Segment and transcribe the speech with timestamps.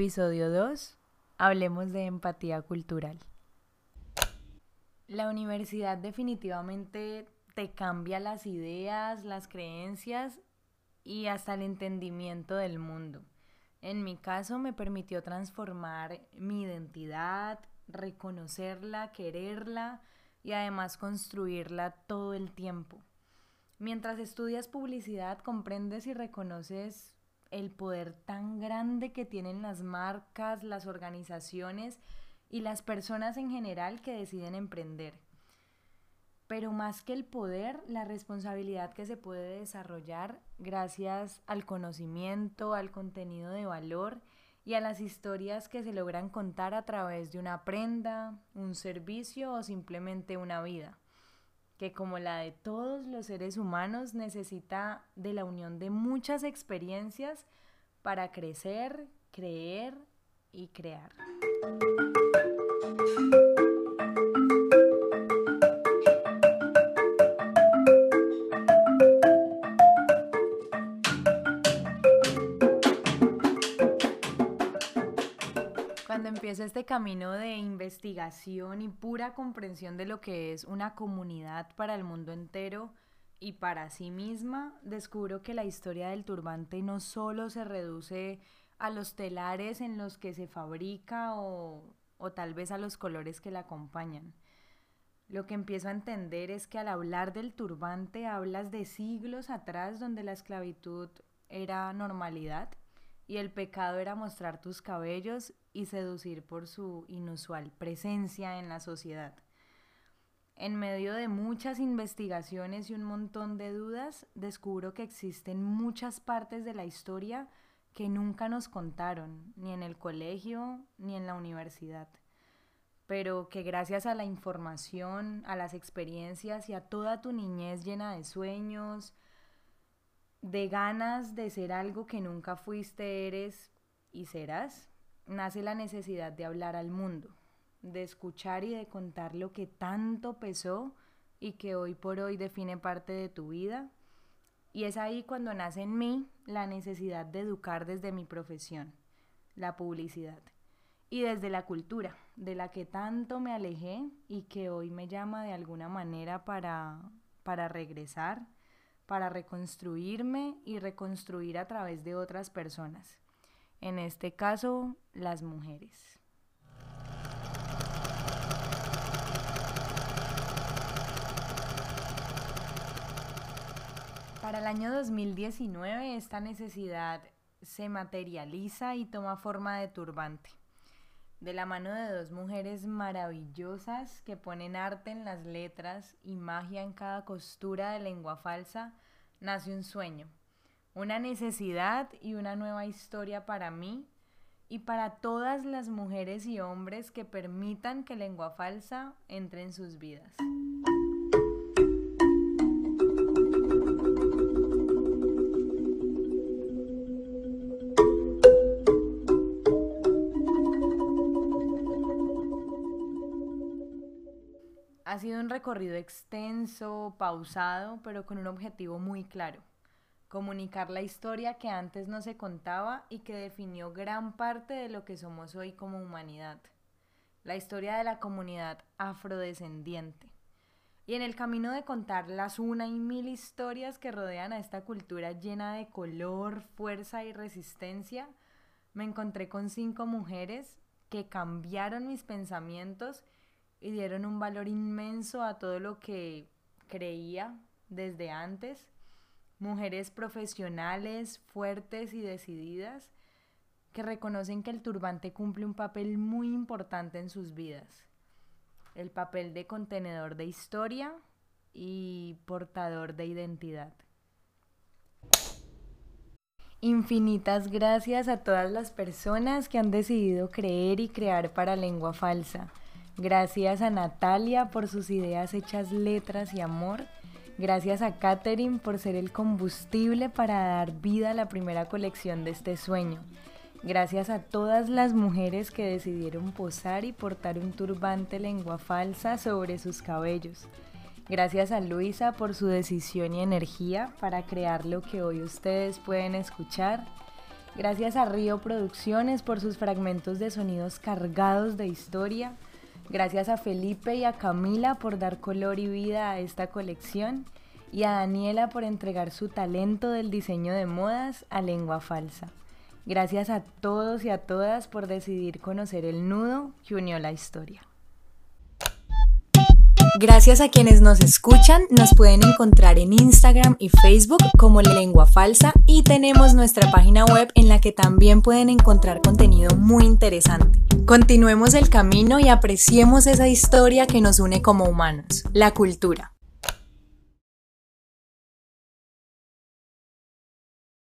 [0.00, 0.96] Episodio 2.
[1.36, 3.18] Hablemos de empatía cultural.
[5.08, 10.40] La universidad definitivamente te cambia las ideas, las creencias
[11.04, 13.20] y hasta el entendimiento del mundo.
[13.82, 20.00] En mi caso me permitió transformar mi identidad, reconocerla, quererla
[20.42, 23.02] y además construirla todo el tiempo.
[23.78, 27.19] Mientras estudias publicidad comprendes y reconoces
[27.50, 31.98] el poder tan grande que tienen las marcas, las organizaciones
[32.48, 35.14] y las personas en general que deciden emprender.
[36.46, 42.90] Pero más que el poder, la responsabilidad que se puede desarrollar gracias al conocimiento, al
[42.90, 44.20] contenido de valor
[44.64, 49.52] y a las historias que se logran contar a través de una prenda, un servicio
[49.52, 50.98] o simplemente una vida,
[51.80, 57.46] que como la de todos los seres humanos necesita de la unión de muchas experiencias
[58.02, 59.94] para crecer, creer
[60.52, 61.10] y crear.
[76.40, 81.94] Empiezo este camino de investigación y pura comprensión de lo que es una comunidad para
[81.94, 82.94] el mundo entero
[83.38, 88.40] y para sí misma, descubro que la historia del turbante no solo se reduce
[88.78, 93.42] a los telares en los que se fabrica o, o tal vez a los colores
[93.42, 94.32] que la acompañan.
[95.28, 100.00] Lo que empiezo a entender es que al hablar del turbante hablas de siglos atrás
[100.00, 101.10] donde la esclavitud
[101.50, 102.70] era normalidad
[103.30, 108.80] y el pecado era mostrar tus cabellos y seducir por su inusual presencia en la
[108.80, 109.36] sociedad.
[110.56, 116.64] En medio de muchas investigaciones y un montón de dudas, descubro que existen muchas partes
[116.64, 117.48] de la historia
[117.94, 122.08] que nunca nos contaron, ni en el colegio ni en la universidad,
[123.06, 128.12] pero que gracias a la información, a las experiencias y a toda tu niñez llena
[128.16, 129.14] de sueños,
[130.42, 133.70] de ganas de ser algo que nunca fuiste, eres
[134.10, 134.90] y serás,
[135.26, 137.28] nace la necesidad de hablar al mundo,
[137.82, 140.94] de escuchar y de contar lo que tanto pesó
[141.38, 143.90] y que hoy por hoy define parte de tu vida.
[144.72, 148.94] Y es ahí cuando nace en mí la necesidad de educar desde mi profesión,
[149.56, 150.40] la publicidad,
[151.08, 155.42] y desde la cultura, de la que tanto me alejé y que hoy me llama
[155.42, 157.00] de alguna manera para,
[157.42, 158.46] para regresar
[159.10, 163.18] para reconstruirme y reconstruir a través de otras personas,
[163.80, 166.20] en este caso las mujeres.
[174.40, 177.20] Para el año 2019 esta necesidad
[177.62, 180.59] se materializa y toma forma de turbante
[181.40, 186.82] de la mano de dos mujeres maravillosas que ponen arte en las letras y magia
[186.82, 188.94] en cada costura de lengua falsa,
[189.40, 190.28] nace un sueño,
[190.94, 194.06] una necesidad y una nueva historia para mí
[194.68, 199.98] y para todas las mujeres y hombres que permitan que lengua falsa entre en sus
[199.98, 200.36] vidas.
[215.20, 219.62] Sido un recorrido extenso, pausado, pero con un objetivo muy claro.
[220.28, 225.04] Comunicar la historia que antes no se contaba y que definió gran parte de lo
[225.04, 226.60] que somos hoy como humanidad.
[227.44, 230.28] La historia de la comunidad afrodescendiente.
[231.06, 234.84] Y en el camino de contar las una y mil historias que rodean a esta
[234.84, 238.28] cultura llena de color, fuerza y resistencia,
[238.94, 240.78] me encontré con cinco mujeres
[241.08, 243.24] que cambiaron mis pensamientos
[243.80, 246.48] y dieron un valor inmenso a todo lo que
[246.88, 248.86] creía desde antes.
[249.58, 253.10] Mujeres profesionales, fuertes y decididas
[253.92, 258.04] que reconocen que el turbante cumple un papel muy importante en sus vidas.
[258.94, 261.12] El papel de contenedor de historia
[261.72, 263.92] y portador de identidad.
[266.82, 272.72] Infinitas gracias a todas las personas que han decidido creer y crear para lengua falsa.
[273.20, 277.02] Gracias a Natalia por sus ideas hechas letras y amor.
[277.58, 282.52] Gracias a Katherine por ser el combustible para dar vida a la primera colección de
[282.52, 283.20] este sueño.
[283.82, 289.76] Gracias a todas las mujeres que decidieron posar y portar un turbante lengua falsa sobre
[289.76, 290.66] sus cabellos.
[291.28, 296.34] Gracias a Luisa por su decisión y energía para crear lo que hoy ustedes pueden
[296.34, 297.04] escuchar.
[297.76, 302.54] Gracias a Río Producciones por sus fragmentos de sonidos cargados de historia.
[303.10, 307.44] Gracias a Felipe y a Camila por dar color y vida a esta colección.
[307.92, 312.52] Y a Daniela por entregar su talento del diseño de modas a lengua falsa.
[313.06, 317.82] Gracias a todos y a todas por decidir conocer el nudo que unió la historia.
[320.18, 325.72] Gracias a quienes nos escuchan, nos pueden encontrar en Instagram y Facebook como Lengua Falsa
[325.86, 330.82] y tenemos nuestra página web en la que también pueden encontrar contenido muy interesante.
[331.06, 336.32] Continuemos el camino y apreciemos esa historia que nos une como humanos, la cultura.